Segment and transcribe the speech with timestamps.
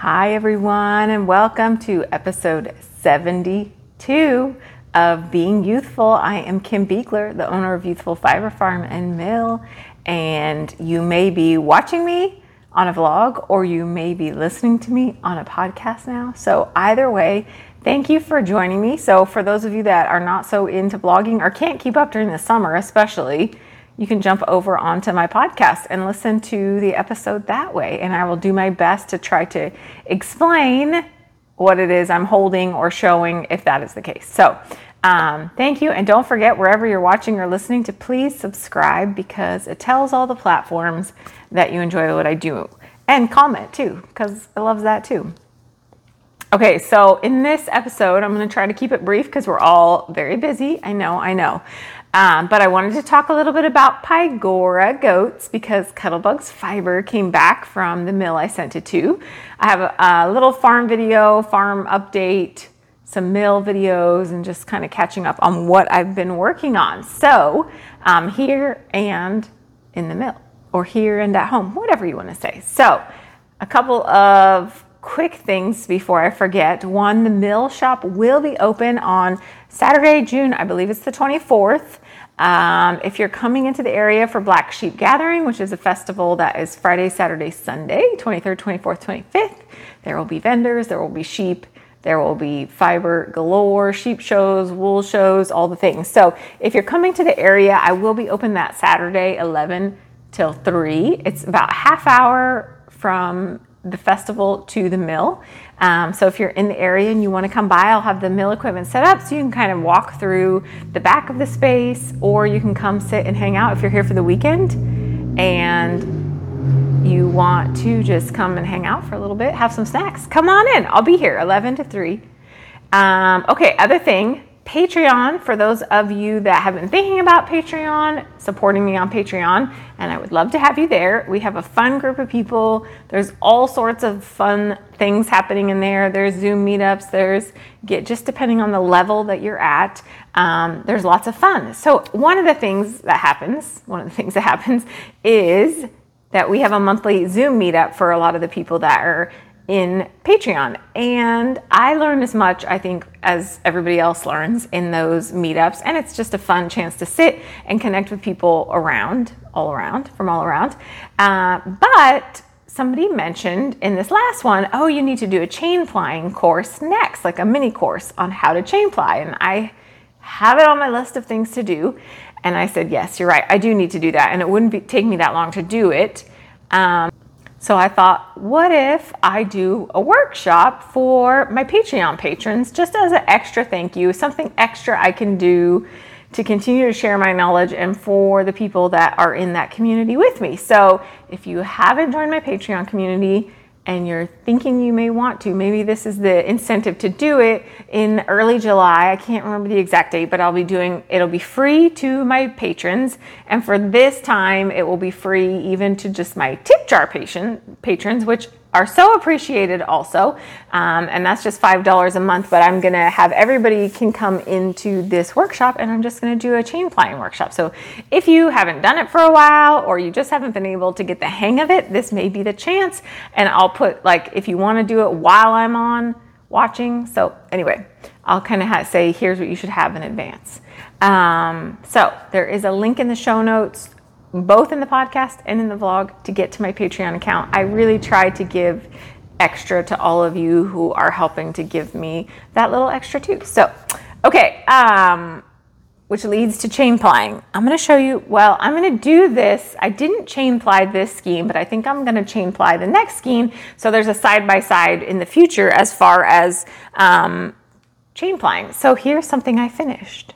[0.00, 4.56] Hi, everyone, and welcome to episode 72
[4.92, 6.20] of Being Ewethful.
[6.20, 9.64] I am Kim Beekler, the owner of Ewethful Fiber Farm and Mill,
[10.04, 14.92] and you may be watching me on a vlog or you may be listening to
[14.92, 16.34] me on a podcast now.
[16.36, 17.46] So, either way,
[17.82, 18.98] thank you for joining me.
[18.98, 22.12] So, for those of you that are not so into blogging or can't keep up
[22.12, 23.54] during the summer, especially,
[23.98, 28.00] you can jump over onto my podcast and listen to the episode that way.
[28.00, 29.70] And I will do my best to try to
[30.04, 31.06] explain
[31.56, 34.26] what it is I'm holding or showing if that is the case.
[34.26, 34.58] So,
[35.02, 35.90] um, thank you.
[35.90, 40.26] And don't forget, wherever you're watching or listening, to please subscribe because it tells all
[40.26, 41.12] the platforms
[41.50, 42.68] that you enjoy what I do.
[43.08, 45.32] And comment too, because it loves that too.
[46.52, 49.58] Okay, so in this episode, I'm going to try to keep it brief because we're
[49.58, 50.78] all very busy.
[50.82, 51.60] I know, I know.
[52.16, 57.02] Um, but I wanted to talk a little bit about Pygora goats because Cuddlebugs Fiber
[57.02, 59.20] came back from the mill I sent it to.
[59.60, 62.68] I have a, a little farm video, farm update,
[63.04, 67.02] some mill videos, and just kind of catching up on what I've been working on.
[67.02, 67.70] So,
[68.06, 69.46] um, here and
[69.92, 70.40] in the mill,
[70.72, 72.62] or here and at home, whatever you want to say.
[72.64, 73.06] So,
[73.60, 76.84] a couple of quick things before I forget.
[76.84, 81.98] One, the mill shop will be open on Saturday, June, I believe it's the 24th.
[82.38, 86.36] Um, if you're coming into the area for Black Sheep Gathering, which is a festival
[86.36, 89.62] that is Friday, Saturday, Sunday, 23rd, 24th, 25th,
[90.02, 91.66] there will be vendors, there will be sheep,
[92.02, 96.08] there will be fiber galore, sheep shows, wool shows, all the things.
[96.08, 99.96] So if you're coming to the area, I will be open that Saturday, 11
[100.30, 101.22] till 3.
[101.24, 105.42] It's about half hour from the festival to the mill.
[105.78, 108.20] Um, so if you're in the area and you want to come by, I'll have
[108.20, 111.38] the mill equipment set up so you can kind of walk through the back of
[111.38, 114.22] the space, or you can come sit and hang out if you're here for the
[114.22, 114.72] weekend
[115.38, 119.84] and you want to just come and hang out for a little bit, have some
[119.84, 120.26] snacks.
[120.26, 120.86] Come on in.
[120.88, 122.20] I'll be here 11 to 3.
[122.92, 128.26] Um, okay, other thing Patreon, for those of you that have been thinking about Patreon,
[128.38, 131.24] supporting me on Patreon, and I would love to have you there.
[131.28, 132.84] We have a fun group of people.
[133.08, 136.10] There's all sorts of fun things happening in there.
[136.10, 137.12] There's Zoom meetups.
[137.12, 137.52] There's
[137.84, 140.02] get just depending on the level that you're at.
[140.34, 141.72] Um, there's lots of fun.
[141.72, 144.84] So one of the things that happens, one of the things that happens
[145.22, 145.88] is
[146.32, 149.32] that we have a monthly Zoom meetup for a lot of the people that are
[149.68, 150.78] in Patreon.
[150.94, 155.82] And I learn as much, I think, as everybody else learns in those meetups.
[155.84, 160.08] And it's just a fun chance to sit and connect with people around, all around,
[160.10, 160.76] from all around.
[161.18, 165.86] Uh, but somebody mentioned in this last one, oh, you need to do a chain
[165.86, 169.18] plying course next, like a mini course on how to chain ply.
[169.18, 169.72] And I
[170.20, 171.98] have it on my list of things to do.
[172.44, 173.44] And I said, yes, you're right.
[173.48, 174.28] I do need to do that.
[174.30, 176.24] And it wouldn't be, take me that long to do it.
[176.70, 177.10] Um,
[177.58, 183.12] so I thought, what if I do a workshop for my Patreon patrons just as
[183.12, 185.86] an extra thank you, something extra I can do
[186.32, 190.16] to continue to share my knowledge and for the people that are in that community
[190.16, 190.56] with me.
[190.56, 191.00] So
[191.30, 193.50] if you haven't joined my Patreon community,
[193.86, 197.64] and you're thinking you may want to, maybe this is the incentive to do it
[197.88, 199.12] in early July.
[199.12, 202.48] I can't remember the exact date, but I'll be doing it'll be free to my
[202.48, 203.18] patrons.
[203.46, 207.80] And for this time, it will be free even to just my tip jar patient,
[207.82, 210.36] patrons, which are so appreciated also.
[210.70, 215.00] Um, and that's just $5 a month, but I'm gonna have everybody can come into
[215.00, 217.54] this workshop and I'm just gonna do a chain plying workshop.
[217.54, 217.72] So
[218.10, 221.04] if you haven't done it for a while or you just haven't been able to
[221.04, 223.00] get the hang of it, this may be the chance.
[223.32, 226.14] And I'll put like, if you wanna do it while I'm on
[226.50, 227.06] watching.
[227.06, 227.86] So anyway,
[228.24, 230.60] I'll kind of say, here's what you should have in advance.
[231.00, 233.88] Um, so there is a link in the show notes
[234.42, 237.54] both in the podcast and in the vlog to get to my Patreon account.
[237.56, 238.86] I really try to give
[239.38, 243.40] extra to all of you who are helping to give me that little extra too.
[243.44, 243.72] So,
[244.24, 245.42] okay, um,
[246.08, 247.42] which leads to chain plying.
[247.52, 249.74] I'm going to show you, well, I'm going to do this.
[249.80, 252.86] I didn't chain ply this skein, but I think I'm going to chain ply the
[252.86, 253.52] next skein.
[253.76, 257.54] So there's a side by side in the future as far as um,
[258.14, 258.72] chain plying.
[258.72, 260.34] So here's something I finished.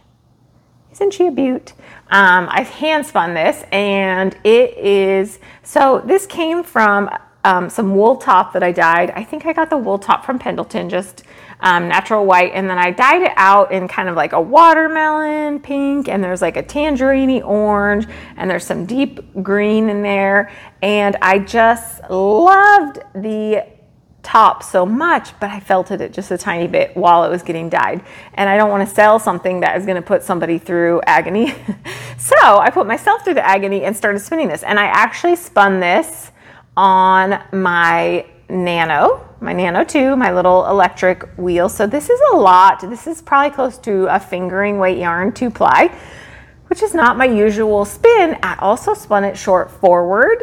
[0.92, 1.72] Isn't she a beaut?
[2.10, 7.08] Um, I hand spun this and it is, so this came from
[7.44, 9.10] um, some wool top that I dyed.
[9.10, 11.24] I think I got the wool top from Pendleton, just
[11.60, 12.52] um, natural white.
[12.52, 16.42] And then I dyed it out in kind of like a watermelon pink and there's
[16.42, 20.50] like a tangerine orange and there's some deep green in there.
[20.82, 23.66] And I just loved the
[24.30, 27.68] top so much, but I felt it just a tiny bit while it was getting
[27.68, 28.00] dyed.
[28.34, 31.52] And I don't want to sell something that is going to put somebody through agony.
[32.18, 34.62] so I put myself through the agony and started spinning this.
[34.62, 36.30] And I actually spun this
[36.76, 41.68] on my Nano, my Nano 2, my little electric wheel.
[41.68, 42.80] So this is a lot.
[42.82, 45.92] This is probably close to a fingering weight yarn, two ply,
[46.68, 48.38] which is not my usual spin.
[48.44, 50.38] I also spun it short forward,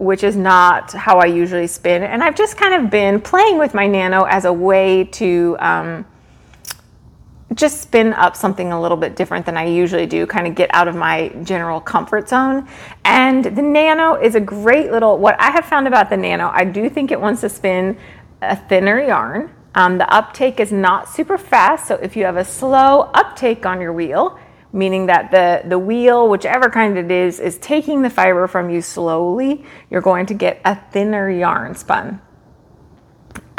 [0.00, 2.02] which is not how I usually spin.
[2.02, 6.06] And I've just kind of been playing with my Nano as a way to um,
[7.52, 10.70] just spin up something a little bit different than I usually do, kind of get
[10.72, 12.66] out of my general comfort zone.
[13.04, 16.64] And the Nano is a great little, what I have found about the Nano, I
[16.64, 17.98] do think it wants to spin
[18.40, 19.54] a thinner yarn.
[19.74, 23.82] Um, the uptake is not super fast, so if you have a slow uptake on
[23.82, 24.38] your wheel,
[24.72, 28.82] meaning that the, the wheel, whichever kind it is, is taking the fiber from you
[28.82, 32.20] slowly, you're going to get a thinner yarn spun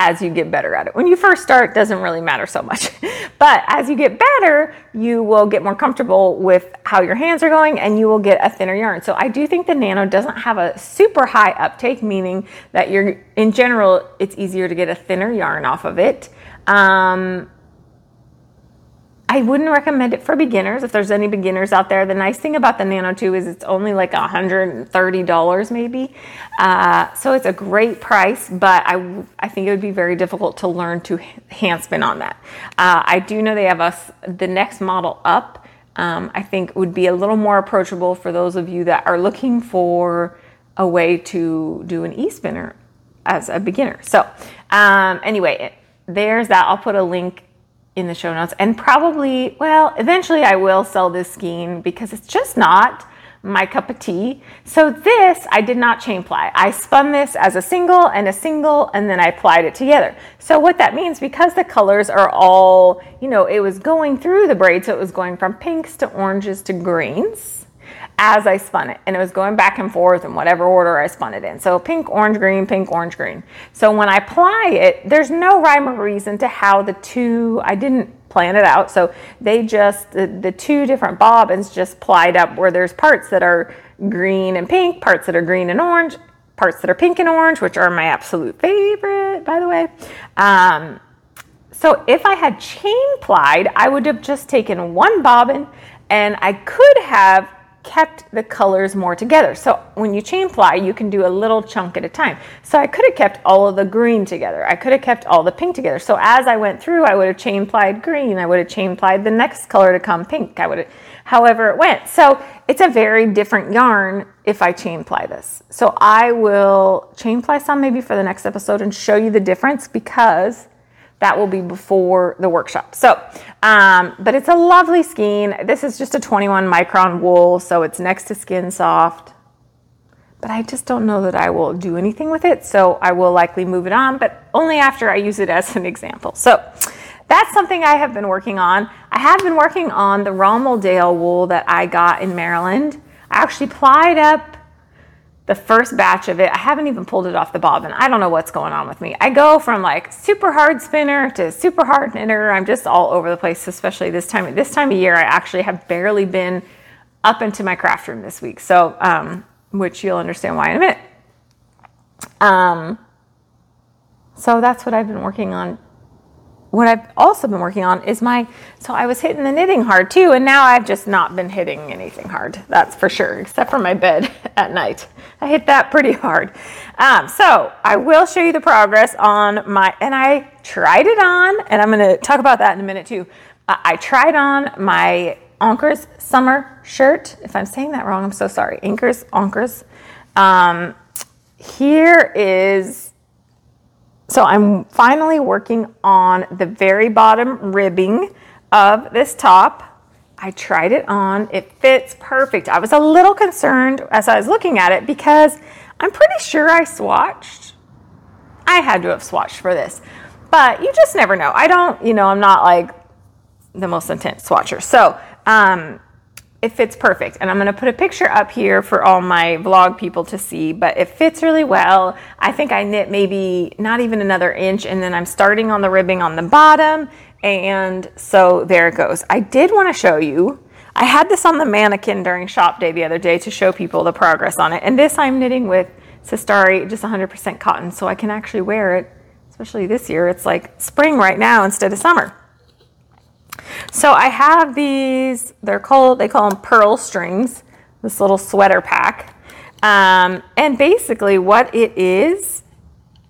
[0.01, 0.95] as you get better at it.
[0.95, 2.89] When you first start, doesn't really matter so much.
[3.37, 7.49] but as you get better, you will get more comfortable with how your hands are
[7.49, 9.03] going and you will get a thinner yarn.
[9.03, 13.23] So I do think the Nano doesn't have a super high uptake, meaning that you're,
[13.35, 16.29] in general, it's easier to get a thinner yarn off of it.
[16.65, 17.51] Um,
[19.31, 20.83] I wouldn't recommend it for beginners.
[20.83, 23.63] If there's any beginners out there, the nice thing about the Nano 2 is it's
[23.63, 26.13] only like $130 maybe.
[26.59, 30.57] Uh, so it's a great price, but I, I think it would be very difficult
[30.57, 31.15] to learn to
[31.47, 32.35] hand spin on that.
[32.77, 35.65] Uh, I do know they have us the next model up.
[35.95, 39.17] Um, I think would be a little more approachable for those of you that are
[39.17, 40.37] looking for
[40.75, 42.75] a way to do an e-spinner
[43.25, 43.97] as a beginner.
[44.01, 44.29] So
[44.71, 45.73] um, anyway,
[46.05, 46.65] there's that.
[46.65, 47.43] I'll put a link
[47.95, 48.53] in the show notes.
[48.59, 53.07] And probably, well, eventually I will sell this skein because it's just not
[53.43, 54.41] my cup of tea.
[54.65, 56.51] So this I did not chain ply.
[56.53, 60.15] I spun this as a single and a single and then I plied it together.
[60.37, 64.47] So what that means because the colors are all, you know, it was going through
[64.47, 67.65] the braid so it was going from pinks to oranges to greens
[68.23, 68.99] as I spun it.
[69.07, 71.59] And it was going back and forth in whatever order I spun it in.
[71.59, 73.41] So pink, orange, green, pink, orange, green.
[73.73, 77.73] So when I apply it, there's no rhyme or reason to how the two, I
[77.73, 78.91] didn't plan it out.
[78.91, 83.41] So they just, the, the two different bobbins just plied up where there's parts that
[83.41, 83.73] are
[84.07, 86.15] green and pink, parts that are green and orange,
[86.57, 89.87] parts that are pink and orange, which are my absolute favorite, by the way.
[90.37, 90.99] Um,
[91.71, 95.65] so if I had chain plied, I would have just taken one bobbin
[96.11, 97.49] and I could have
[97.83, 99.55] kept the colors more together.
[99.55, 102.37] So when you chain ply, you can do a little chunk at a time.
[102.63, 104.65] So I could have kept all of the green together.
[104.67, 105.99] I could have kept all the pink together.
[105.99, 108.37] So as I went through, I would have chain plied green.
[108.37, 110.59] I would have chain plied the next color to come pink.
[110.59, 110.93] I would have,
[111.23, 112.07] however it went.
[112.07, 115.63] So it's a very different yarn if I chain ply this.
[115.69, 119.39] So I will chain ply some maybe for the next episode and show you the
[119.39, 120.67] difference because
[121.21, 122.95] that will be before the workshop.
[122.95, 123.21] So,
[123.61, 125.55] um, but it's a lovely skein.
[125.65, 129.33] This is just a 21 micron wool, so it's next to skin soft.
[130.41, 133.31] But I just don't know that I will do anything with it, so I will
[133.31, 136.33] likely move it on, but only after I use it as an example.
[136.33, 136.59] So
[137.27, 138.89] that's something I have been working on.
[139.11, 142.99] I have been working on the Romeldale wool that I got in Maryland.
[143.29, 144.57] I actually plied up
[145.47, 146.51] the first batch of it.
[146.51, 147.91] I haven't even pulled it off the bobbin.
[147.91, 149.15] I don't know what's going on with me.
[149.19, 152.51] I go from like super hard spinner to super hard knitter.
[152.51, 154.53] I'm just all over the place, especially this time.
[154.55, 156.61] This time of year, I actually have barely been
[157.23, 158.59] up into my craft room this week.
[158.59, 160.97] So, um, which you'll understand why in a minute.
[162.39, 162.99] Um,
[164.35, 165.77] so that's what I've been working on
[166.71, 168.47] what I've also been working on is my,
[168.79, 171.91] so I was hitting the knitting hard too, and now I've just not been hitting
[171.91, 175.07] anything hard, that's for sure, except for my bed at night.
[175.41, 176.55] I hit that pretty hard.
[176.97, 181.59] Um, so I will show you the progress on my, and I tried it on,
[181.67, 183.27] and I'm going to talk about that in a minute too.
[183.67, 187.35] Uh, I tried on my Onkers summer shirt.
[187.43, 188.79] If I'm saying that wrong, I'm so sorry.
[188.81, 189.83] Inkers, Onkers.
[190.35, 190.95] Um,
[191.57, 193.10] here is
[194.31, 198.33] so I'm finally working on the very bottom ribbing
[198.71, 199.83] of this top.
[200.37, 202.69] I tried it on, it fits perfect.
[202.69, 205.57] I was a little concerned as I was looking at it because
[205.99, 207.73] I'm pretty sure I swatched.
[208.65, 210.01] I had to have swatched for this,
[210.49, 211.51] but you just never know.
[211.53, 212.91] I don't, you know, I'm not like
[213.75, 214.81] the most intense swatcher.
[214.81, 215.99] So, um,
[216.61, 217.37] it fits perfect.
[217.41, 220.37] And I'm going to put a picture up here for all my vlog people to
[220.37, 222.15] see, but it fits really well.
[222.37, 225.89] I think I knit maybe not even another inch and then I'm starting on the
[225.89, 227.09] ribbing on the bottom.
[227.41, 229.23] And so there it goes.
[229.29, 230.63] I did want to show you,
[230.95, 234.03] I had this on the mannequin during shop day the other day to show people
[234.03, 234.83] the progress on it.
[234.83, 235.89] And this I'm knitting with
[236.23, 239.11] Cestari, just 100% cotton, so I can actually wear it,
[239.49, 240.27] especially this year.
[240.27, 242.35] It's like spring right now instead of summer.
[243.91, 247.63] So I have these, they're called, they call them pearl strings,
[248.01, 249.35] this little sweater pack.
[249.83, 252.63] Um, and basically what it is,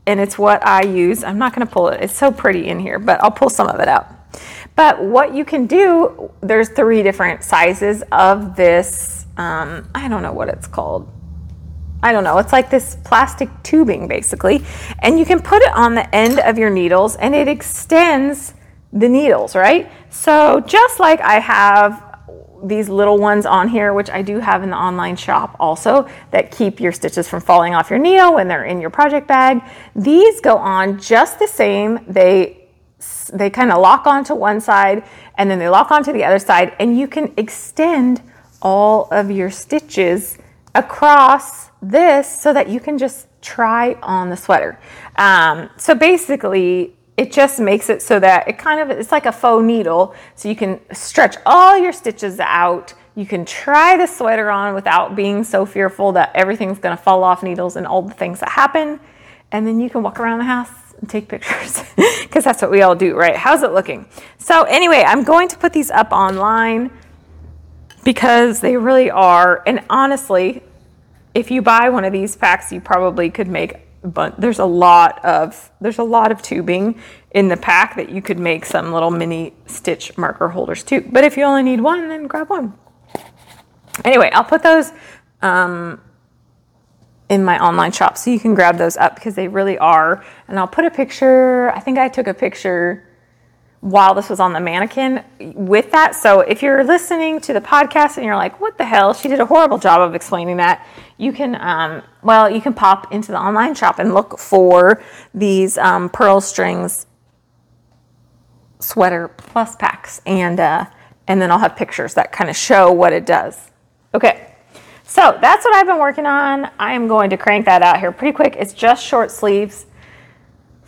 [0.05, 1.23] and it's what I use.
[1.23, 3.67] I'm not going to pull it, it's so pretty in here, but I'll pull some
[3.67, 4.07] of it out.
[4.75, 9.25] But what you can do, there's three different sizes of this.
[9.37, 11.11] Um, I don't know what it's called.
[12.03, 12.37] I don't know.
[12.39, 14.63] It's like this plastic tubing basically.
[14.99, 18.55] And you can put it on the end of your needles and it extends
[18.93, 19.91] the needles, right?
[20.09, 22.11] So just like I have
[22.63, 26.51] these little ones on here, which I do have in the online shop also, that
[26.51, 29.63] keep your stitches from falling off your needle when they're in your project bag.
[29.95, 31.99] These go on just the same.
[32.07, 32.57] They
[33.33, 35.03] they kind of lock onto one side
[35.35, 38.21] and then they lock onto the other side, and you can extend
[38.61, 40.37] all of your stitches
[40.75, 44.79] across this so that you can just try on the sweater.
[45.15, 49.31] Um, so basically, it just makes it so that it kind of it's like a
[49.31, 50.15] faux needle.
[50.33, 52.95] So you can stretch all your stitches out.
[53.13, 57.23] You can try the sweater on without being so fearful that everything's going to fall
[57.23, 58.99] off needles and all the things that happen.
[59.51, 61.83] And then you can walk around the house and take pictures
[62.23, 63.35] because that's what we all do right?
[63.35, 64.07] How's it looking?
[64.39, 66.89] So anyway i'm going to put these up online
[68.03, 69.61] because they really are.
[69.67, 70.63] And honestly
[71.35, 75.23] if you buy one of these packs you probably could make but there's a lot
[75.23, 76.99] of there's a lot of tubing
[77.31, 81.07] in the pack that you could make some little mini stitch marker holders too.
[81.11, 82.73] But if you only need one, then grab one.
[84.03, 84.91] Anyway, I'll put those
[85.41, 86.01] um,
[87.29, 90.23] in my online shop so you can grab those up because they really are.
[90.47, 91.71] And I'll put a picture.
[91.71, 93.07] I think I took a picture
[93.81, 96.15] while this was on the mannequin with that.
[96.15, 99.13] So if you're listening to the podcast and you're like, what the hell?
[99.13, 100.87] She did a horrible job of explaining that.
[101.17, 105.01] You can, um, well, you can pop into the online shop and look for
[105.33, 107.07] these um, pearl strings
[108.79, 110.21] sweater plus packs.
[110.27, 110.85] And, uh,
[111.27, 113.71] and then I'll have pictures that kind of show what it does.
[114.13, 114.47] Okay.
[115.03, 116.69] So that's what I've been working on.
[116.79, 118.55] I am going to crank that out here pretty quick.
[118.59, 119.87] It's just short sleeves.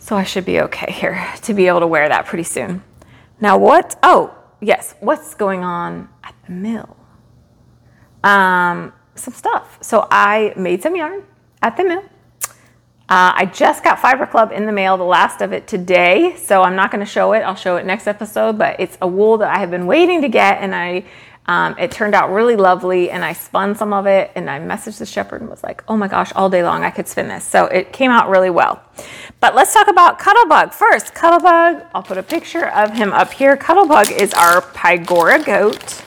[0.04, 2.82] So I should be okay here to be able to wear that pretty soon.
[3.40, 3.98] Now, what?
[4.02, 4.94] Oh, yes.
[5.00, 6.94] What's going on at the mill?
[8.22, 9.78] Um, some stuff.
[9.80, 11.22] So I made some yarn
[11.62, 12.04] at the mill.
[13.08, 16.36] Uh, I just got Fiber Club in the mail, the last of it today.
[16.36, 17.38] So I'm not going to show it.
[17.38, 18.58] I'll show it next episode.
[18.58, 21.04] But it's a wool that I have been waiting to get, and I
[21.46, 24.98] um, it turned out really lovely, and I spun some of it, and I messaged
[24.98, 27.44] the shepherd and was like, "Oh my gosh, all day long I could spin this."
[27.44, 28.82] So it came out really well.
[29.40, 31.14] But let's talk about Cuddlebug first.
[31.14, 33.56] Cuddlebug, I'll put a picture of him up here.
[33.56, 36.02] Cuddlebug is our Pygora goat.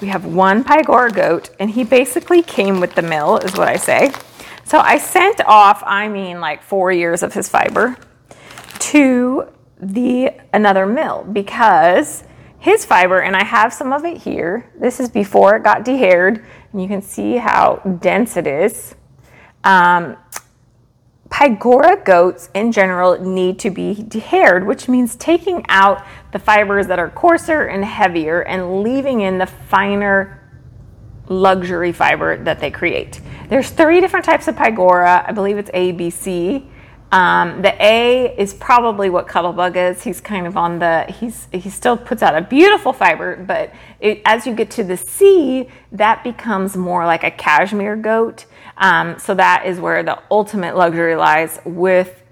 [0.00, 3.76] We have one Pygora goat, and he basically came with the mill, is what I
[3.76, 4.12] say.
[4.64, 7.96] So I sent off, I mean, like four years of his fiber
[8.78, 9.48] to
[9.80, 12.24] the another mill because
[12.58, 14.70] his fiber, and I have some of it here.
[14.78, 18.94] This is before it got dehaired, and you can see how dense it is.
[19.64, 20.16] Um,
[21.28, 26.98] Pygora goats in general need to be dehaired, which means taking out the fibers that
[26.98, 30.34] are coarser and heavier and leaving in the finer
[31.28, 33.20] luxury fiber that they create.
[33.48, 35.28] There's three different types of Pygora.
[35.28, 36.66] I believe it's A, B, C.
[37.10, 40.02] Um, the A is probably what Cuddlebug is.
[40.02, 44.20] He's kind of on the, he's, he still puts out a beautiful fiber, but it,
[44.24, 48.44] as you get to the C, that becomes more like a cashmere goat.
[48.76, 52.22] Um, so that is where the ultimate luxury lies with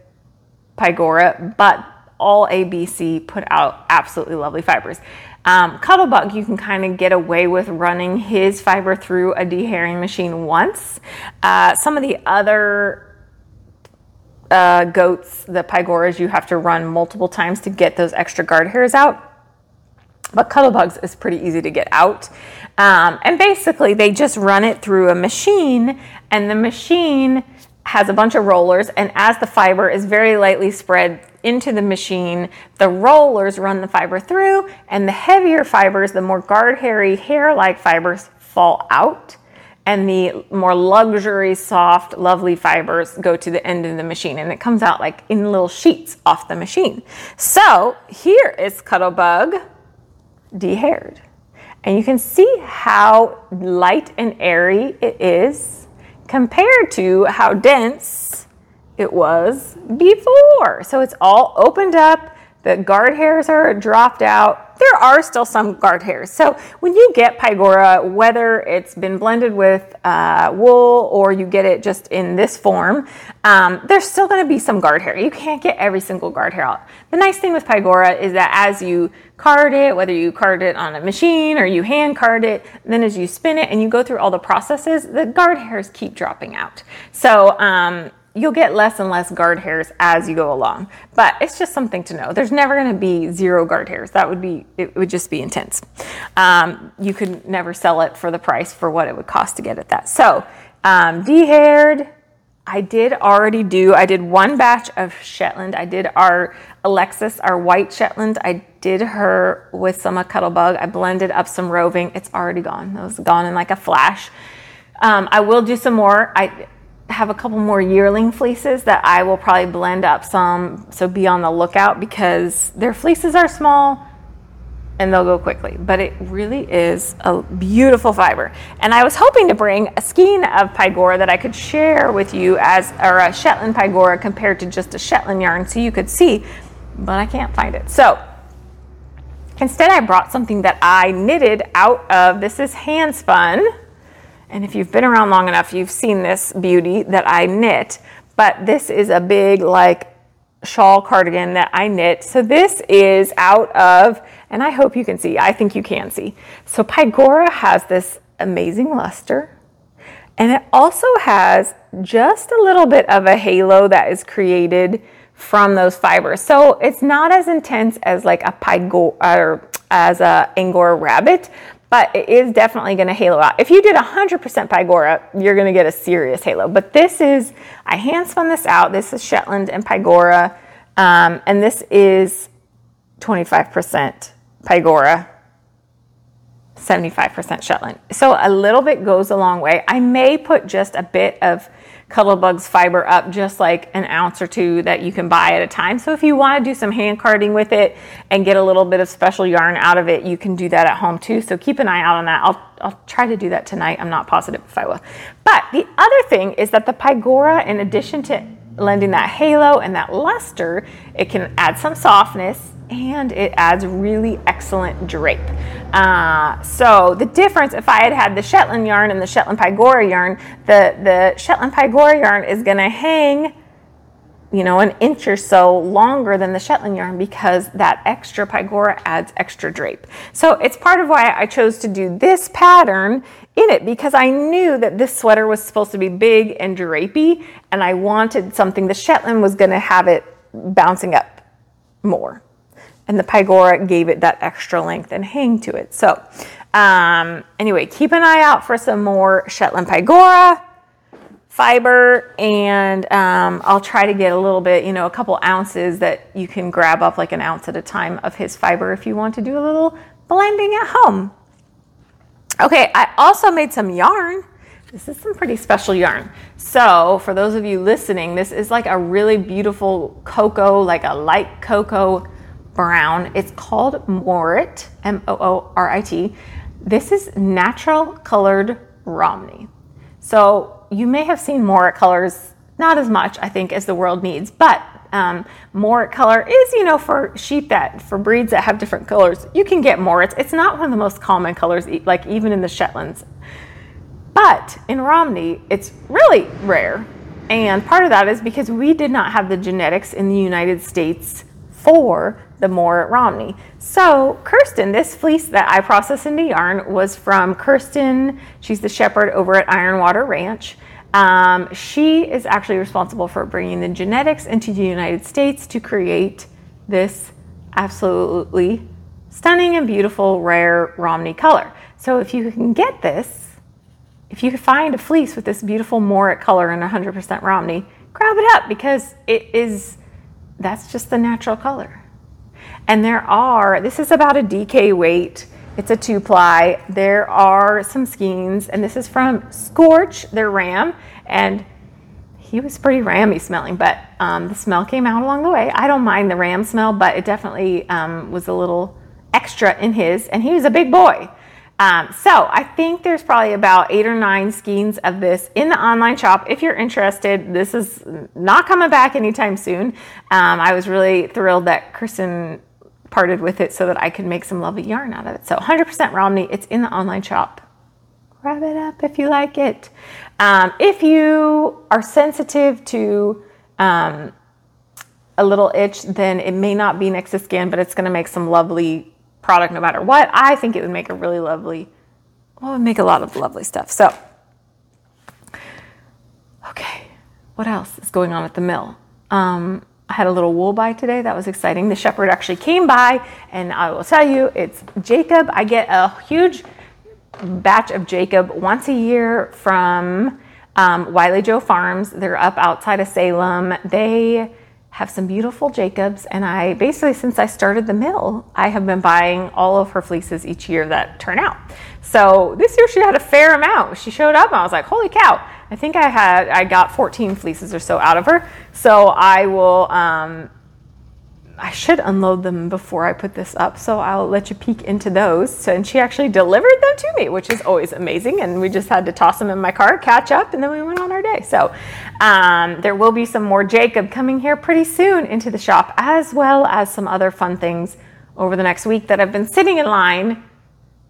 [0.76, 1.85] Pygora, but
[2.18, 5.00] all ABC put out absolutely lovely fibers.
[5.47, 10.00] Um, Cuddlebug, you can kind of get away with running his fiber through a dehairing
[10.00, 11.00] machine once.
[11.42, 13.15] Uh, some of the other
[14.50, 18.69] uh, goats, the pygoras, you have to run multiple times to get those extra guard
[18.69, 19.33] hairs out.
[20.35, 22.29] But Cuddlebugs is pretty easy to get out.
[22.79, 26.00] Um, and basically, they just run it through a machine,
[26.31, 27.45] and the machine
[27.85, 28.88] has a bunch of rollers.
[28.91, 32.49] And as the fiber is very lightly spread into the machine,
[32.79, 37.55] the rollers run the fiber through, and the heavier fibers, the more guard hairy hair
[37.55, 39.37] like fibers, fall out
[39.87, 44.50] and the more luxury, soft, lovely fibers go to the end of the machine and
[44.50, 47.02] it comes out like in little sheets off the machine.
[47.37, 49.64] So here is Cuddlebug
[50.52, 51.19] dehaired.
[51.85, 55.87] And you can see how light and airy it is
[56.26, 58.49] compared to how dense
[58.99, 60.83] it was before.
[60.83, 62.36] So it's all opened up
[62.66, 64.76] the guard hairs are dropped out.
[64.80, 66.32] There are still some guard hairs.
[66.32, 71.64] So when you get Pygora, whether it's been blended with uh, wool or you get
[71.64, 73.06] it just in this form,
[73.44, 75.16] um, there's still going to be some guard hair.
[75.16, 76.80] You can't get every single guard hair out.
[77.12, 80.75] The nice thing with Pygora is that as you card it, whether you card it
[80.75, 83.88] on a machine or you hand card it, then as you spin it and you
[83.88, 86.82] go through all the processes, the guard hairs keep dropping out.
[87.12, 90.88] So um, you'll get less and less guard hairs as you go along.
[91.14, 92.33] But it's just something to know.
[92.33, 94.11] There's never going to be zero guard hairs.
[94.11, 95.81] That would be, it would just be intense.
[96.37, 99.62] Um, you could never sell it for the price for what it would cost to
[99.62, 100.09] get at that.
[100.09, 100.47] So,
[100.85, 102.09] um, de-haired,
[102.66, 105.75] I did already do, I did one batch of Shetland.
[105.75, 108.38] I did our Alexis, our white Shetland.
[108.45, 110.76] I did her with some Cuddlebug.
[110.81, 112.12] I blended up some roving.
[112.14, 112.97] It's already gone.
[112.97, 114.31] It was gone in like a flash.
[115.00, 116.33] Um, I will do some more.
[116.37, 116.66] I
[117.09, 120.87] have a couple more yearling fleeces that I will probably blend up some.
[120.91, 124.07] So be on the lookout because their fleeces are small
[124.99, 125.77] and they'll go quickly.
[125.79, 128.53] But it really is a beautiful fiber.
[128.81, 132.35] And I was hoping to bring a skein of Pygora that I could share with
[132.35, 136.11] you as or a Shetland Pygora compared to just a Shetland yarn so you could
[136.11, 136.45] see,
[136.99, 137.89] but I can't find it.
[137.91, 138.19] So
[139.61, 143.65] instead I brought something that I knitted out of this is hand spun
[144.49, 147.99] and if you've been around long enough, you've seen this beauty that I knit.
[148.37, 150.15] But this is a big, like,
[150.62, 152.23] shawl cardigan that I knit.
[152.23, 156.11] So this is out of, and I hope you can see, I think you can
[156.11, 156.35] see.
[156.65, 159.50] So Pygora has this amazing luster.
[160.38, 165.75] And it also has just a little bit of a halo that is created from
[165.75, 166.41] those fibers.
[166.41, 171.49] So it's not as intense as like a Pygora or as a Angora rabbit,
[171.88, 173.59] but it is definitely going to halo out.
[173.61, 176.69] If you did 100% Pygora, you're going to get a serious halo.
[176.69, 177.52] But this is,
[177.85, 178.93] I hand spun this out.
[178.93, 180.57] This is Shetland and Pygora,
[180.97, 182.49] um, and this is
[183.21, 184.31] 25%
[184.64, 185.28] Pygora,
[186.76, 187.99] 75% Shetland.
[188.12, 189.85] So a little bit goes a long way.
[189.88, 191.69] I may put just a bit of
[192.09, 195.67] Cuddlebug's fiber up just like an ounce or two that you can buy at a
[195.67, 195.99] time.
[195.99, 197.97] So if you want to do some hand carding with it
[198.31, 200.87] and get a little bit of special yarn out of it, you can do that
[200.87, 201.43] at home too.
[201.43, 202.45] So keep an eye out on that.
[202.45, 203.99] I'll, I'll try to do that tonight.
[204.01, 205.01] I'm not positive if I will.
[205.43, 208.47] But the other thing is that the Pygora, in addition to
[208.77, 214.38] lending that halo and that luster, it can add some softness and it adds really
[214.46, 215.40] excellent drape.
[215.92, 220.09] Uh, so the difference, if I had had the Shetland yarn and the Shetland Pygora
[220.09, 223.55] yarn, the, the Shetland Pygora yarn is going to hang,
[224.53, 229.01] you know, an inch or so longer than the Shetland yarn because that extra Pygora
[229.05, 230.07] adds extra drape.
[230.33, 233.25] So it's part of why I chose to do this pattern
[233.57, 237.44] in it because I knew that this sweater was supposed to be big and drapey
[237.72, 241.40] and I wanted something, the Shetland was going to have it bouncing up
[242.03, 242.42] more
[243.09, 245.95] and the Pygora gave it that extra length and hang to it.
[245.95, 246.23] So
[246.75, 250.62] um, anyway, keep an eye out for some more Shetland Pygora
[251.49, 255.99] fiber and um, I'll try to get a little bit, you know, a couple ounces
[256.01, 259.07] that you can grab up like an ounce at a time of his fiber if
[259.07, 259.97] you want to do a little
[260.29, 261.31] blending at home.
[262.61, 264.45] Okay, I also made some yarn.
[264.92, 266.31] This is some pretty special yarn.
[266.57, 271.14] So, for those of you listening, this is like a really beautiful cocoa, like a
[271.14, 272.27] light cocoa
[272.77, 273.33] brown.
[273.35, 276.35] It's called Moorit, M O O R I T.
[276.81, 279.67] This is natural colored Romney.
[280.21, 284.23] So you may have seen Moorit colors, not as much, I think, as the world
[284.23, 288.79] needs, but um, Moorit color is, you know, for sheep that, for breeds that have
[288.79, 290.35] different colors, you can get Moorits.
[290.39, 293.25] It's not one of the most common colors, like even in the Shetlands.
[294.35, 297.07] But in Romney, it's really rare.
[297.49, 300.83] And part of that is because we did not have the genetics in the United
[300.83, 303.55] States for the Moorit Romney.
[303.79, 308.40] So, Kirsten, this fleece that I processed into yarn was from Kirsten.
[308.61, 310.77] She's the shepherd over at Ironwater Ranch.
[311.12, 316.47] Um, she is actually responsible for bringing the genetics into the United States to create
[316.88, 317.33] this
[317.75, 318.87] absolutely
[319.31, 321.73] stunning and beautiful rare Romney color.
[321.97, 323.47] So, if you can get this,
[324.31, 328.37] if you can find a fleece with this beautiful Moorit color and 100% Romney, grab
[328.37, 329.99] it up because it is
[330.59, 332.03] that's just the natural color.
[332.88, 335.46] And there are, this is about a DK weight.
[335.77, 336.83] It's a two ply.
[336.88, 340.94] There are some skeins, and this is from Scorch, their ram.
[341.27, 341.64] And
[342.38, 345.70] he was pretty rammy smelling, but um, the smell came out along the way.
[345.75, 348.96] I don't mind the ram smell, but it definitely um, was a little
[349.35, 351.29] extra in his, and he was a big boy.
[351.79, 355.79] Um, so I think there's probably about eight or nine skeins of this in the
[355.79, 356.46] online shop.
[356.49, 358.03] If you're interested, this is
[358.35, 359.88] not coming back anytime soon.
[360.31, 362.62] Um, I was really thrilled that Kirsten
[363.11, 365.47] parted with it so that I could make some lovely yarn out of it.
[365.47, 367.61] So 100% Romney, it's in the online shop.
[368.42, 369.90] Grab it up if you like it.
[370.38, 373.42] Um, if you are sensitive to
[373.79, 374.33] um,
[375.38, 378.11] a little itch, then it may not be next to Skin, but it's going to
[378.11, 380.29] make some lovely product no matter what.
[380.33, 381.88] I think it would make a really lovely,
[382.61, 383.90] well, it would make a lot of lovely stuff.
[383.90, 384.14] So,
[386.71, 387.09] okay,
[387.55, 388.97] what else is going on at the mill?
[389.31, 391.23] Um, I had a little wool buy today.
[391.23, 391.88] That was exciting.
[391.88, 395.49] The shepherd actually came by, and I will tell you, it's Jacob.
[395.53, 396.62] I get a huge
[397.42, 400.40] batch of Jacob once a year from
[400.77, 402.11] um, Wiley Joe Farms.
[402.11, 403.75] They're up outside of Salem.
[403.85, 404.53] They
[404.90, 409.01] have some beautiful Jacobs, and I basically, since I started the mill, I have been
[409.01, 411.57] buying all of her fleeces each year that turn out.
[412.01, 413.99] So this year she had a fair amount.
[413.99, 415.47] She showed up, and I was like, holy cow.
[415.70, 418.48] I think I had I got 14 fleeces or so out of her.
[418.72, 420.50] So I will um,
[421.59, 425.09] I should unload them before I put this up, so I'll let you peek into
[425.09, 425.57] those.
[425.57, 428.42] So, and she actually delivered them to me, which is always amazing.
[428.42, 430.83] And we just had to toss them in my car, catch up, and then we
[430.83, 431.40] went on our day.
[431.48, 431.74] So
[432.20, 436.35] um, there will be some more Jacob coming here pretty soon into the shop, as
[436.35, 437.96] well as some other fun things
[438.37, 440.44] over the next week that I've been sitting in line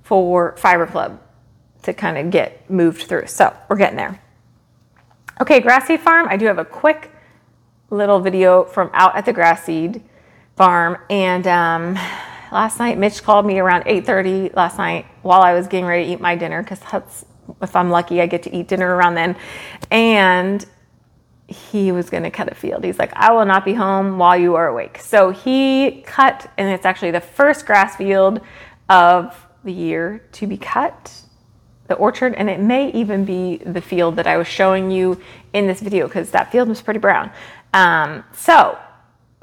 [0.03, 1.21] for Fiber Club
[1.83, 3.27] to kind of get moved through.
[3.27, 4.21] So we're getting there.
[5.39, 6.29] Okay, grass seed farm.
[6.31, 7.11] I do have a quick
[7.91, 10.03] little video from out at the grass seed
[10.57, 10.97] farm.
[11.11, 11.95] And um,
[12.51, 16.13] last night, Mitch called me around 8:30 last night while I was getting ready to
[16.13, 17.27] eat my dinner because that's
[17.61, 19.37] if I'm lucky, I get to eat dinner around then.
[19.91, 20.65] And
[21.49, 22.83] he was going to cut a field.
[22.83, 24.99] He's like, I will not be home while you are awake.
[24.99, 28.41] So he cut, and it's actually the first grass field
[28.89, 31.13] of the year to be cut
[31.89, 35.21] the orchard, and it may even be the field that I was showing you
[35.53, 37.31] in this video because that field was pretty brown.
[37.73, 38.79] Um, so,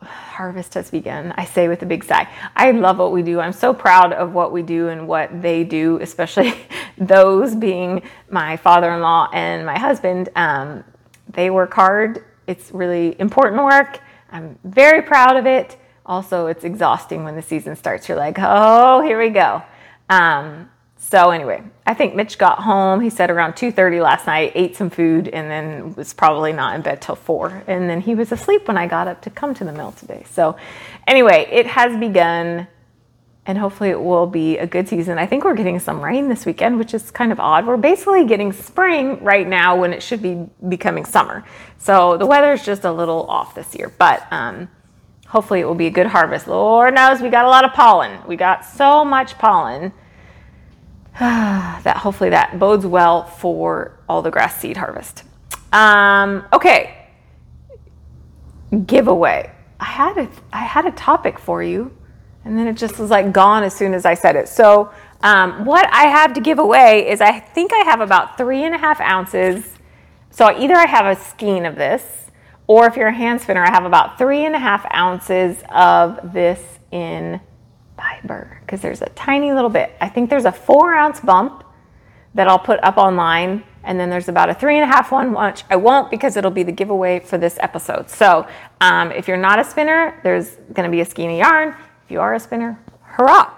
[0.01, 2.27] harvest has begun, I say with a big sigh.
[2.56, 3.39] I love what we do.
[3.39, 6.53] I'm so proud of what we do and what they do, especially
[6.97, 10.29] those being my father in law and my husband.
[10.36, 10.84] Um,
[11.29, 13.99] they work hard, it's really important work.
[14.32, 15.77] I'm very proud of it.
[16.06, 18.10] Also, it's exhausting when the season starts.
[18.10, 19.62] You're like, oh, here we go.
[20.10, 20.69] Um,
[21.13, 22.99] so anyway, I think Mitch got home.
[22.99, 26.82] He said around 2:30 last night, ate some food, and then was probably not in
[26.82, 27.62] bed till four.
[27.67, 30.23] And then he was asleep when I got up to come to the mill today.
[30.28, 30.56] So
[31.06, 32.67] anyway, it has begun,
[33.45, 35.19] and hopefully it will be a good season.
[35.19, 37.67] I think we're getting some rain this weekend, which is kind of odd.
[37.67, 41.43] We're basically getting spring right now when it should be becoming summer.
[41.78, 44.26] So the weather is just a little off this year, but.
[44.32, 44.67] Um,
[45.28, 46.47] hopefully it will be a good harvest.
[46.47, 48.19] Lord knows we got a lot of pollen.
[48.28, 49.91] We got so much pollen
[51.19, 55.23] that hopefully that bodes well for all the grass seed harvest.
[55.71, 57.08] Um, okay,
[58.86, 59.52] giveaway.
[59.80, 61.95] I had a I had a topic for you,
[62.45, 64.47] and then it just was like gone as soon as I said it.
[64.47, 68.63] So um, what I have to give away is I think I have about three
[68.63, 69.78] and a half ounces.
[70.32, 72.32] So either I have a skein of this,
[72.65, 76.34] or if you're a hand spinner, I have about three and a half ounces of
[76.34, 76.60] this
[76.91, 77.39] in
[77.97, 79.91] fiber because there's a tiny little bit.
[80.01, 81.63] I think there's a four ounce bump
[82.34, 85.34] that I'll put up online, and then there's about a three and a half one,
[85.34, 88.10] which I won't because it'll be the giveaway for this episode.
[88.10, 88.47] So
[88.82, 91.75] um, if you're not a spinner, there's going to be a skein of yarn.
[92.06, 93.53] If you are a spinner, hurrah!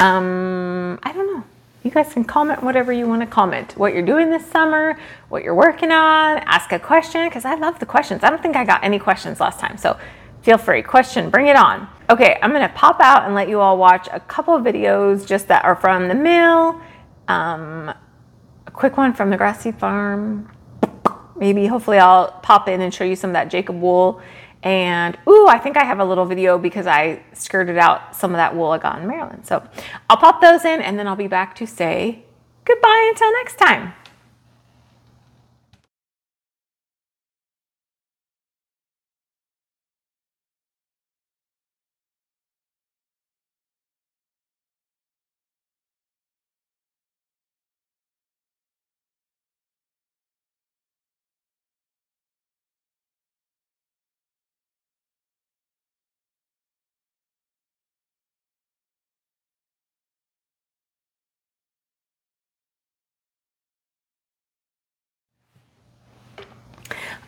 [0.00, 1.44] Um, I don't know.
[1.84, 3.76] You guys can comment whatever you want to comment.
[3.76, 7.80] What you're doing this summer, what you're working on, ask a question because I love
[7.80, 8.22] the questions.
[8.22, 9.76] I don't think I got any questions last time.
[9.76, 9.98] So
[10.42, 10.82] feel free.
[10.82, 11.88] Question, bring it on.
[12.12, 15.64] Okay, I'm gonna pop out and let you all watch a couple videos just that
[15.64, 16.78] are from the mill.
[17.26, 17.88] Um,
[18.66, 20.52] a quick one from the grassy farm.
[21.38, 24.20] Maybe, hopefully, I'll pop in and show you some of that Jacob wool.
[24.62, 28.36] And ooh, I think I have a little video because I skirted out some of
[28.36, 29.46] that wool I got in Maryland.
[29.46, 29.66] So
[30.10, 32.24] I'll pop those in and then I'll be back to say
[32.66, 33.94] goodbye until next time.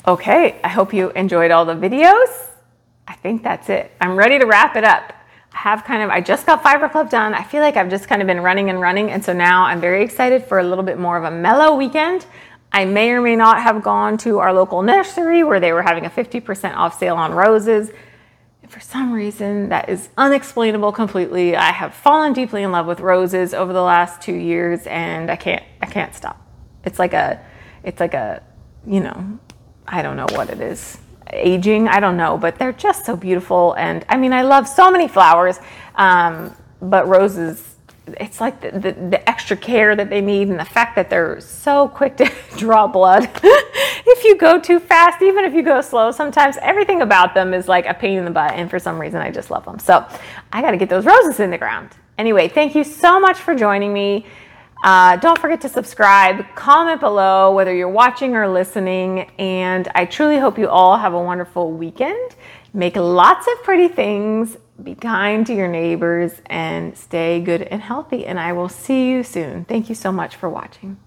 [0.07, 2.51] Okay, I hope you enjoyed all the videos.
[3.09, 3.91] I think that's it.
[4.03, 5.15] I'm ready to wrap it up.
[5.55, 7.33] I have kind of, I just got Fiber Club done.
[7.33, 9.11] I feel like I've just kind of been running and running.
[9.11, 12.27] And so now I'm very excited for a little bit more of a mellow weekend.
[12.71, 16.05] I may or may not have gone to our local nursery where they were having
[16.05, 17.91] a 50% off sale on roses.
[18.63, 21.57] And for some reason that is unexplainable completely.
[21.57, 25.37] I have fallen deeply in love with roses over the last two years and I
[25.37, 26.47] can't, I can't stop.
[26.85, 27.43] It's like a,
[27.85, 28.43] it's like a,
[28.87, 29.39] you know,
[29.87, 30.99] I don't know what it is,
[31.33, 33.75] aging, I don't know, but they're just so beautiful.
[33.75, 35.59] And I mean, I love so many flowers,
[35.97, 40.65] um, but roses, it's like the, the, the, extra care that they need and the
[40.65, 43.31] fact that they're so quick to draw blood.
[43.43, 47.53] if if you go too fast, even if you go slow, sometimes everything about them
[47.53, 48.53] is like a pain in the butt.
[48.53, 49.79] And for some reason, I just love them.
[49.79, 50.07] So
[50.53, 51.91] I got to get those roses in the ground.
[52.17, 54.27] Anyway, thank you so much for joining me.
[54.85, 60.37] Uh, don't forget to subscribe, comment below whether you're watching or listening, and I truly
[60.39, 62.37] hope you all have a wonderful weekend.
[62.75, 68.27] Make lots of pretty things, be kind to your neighbors, and stay good and healthy.
[68.27, 69.65] And I will see you soon.
[69.65, 70.99] Thank you so much for watching.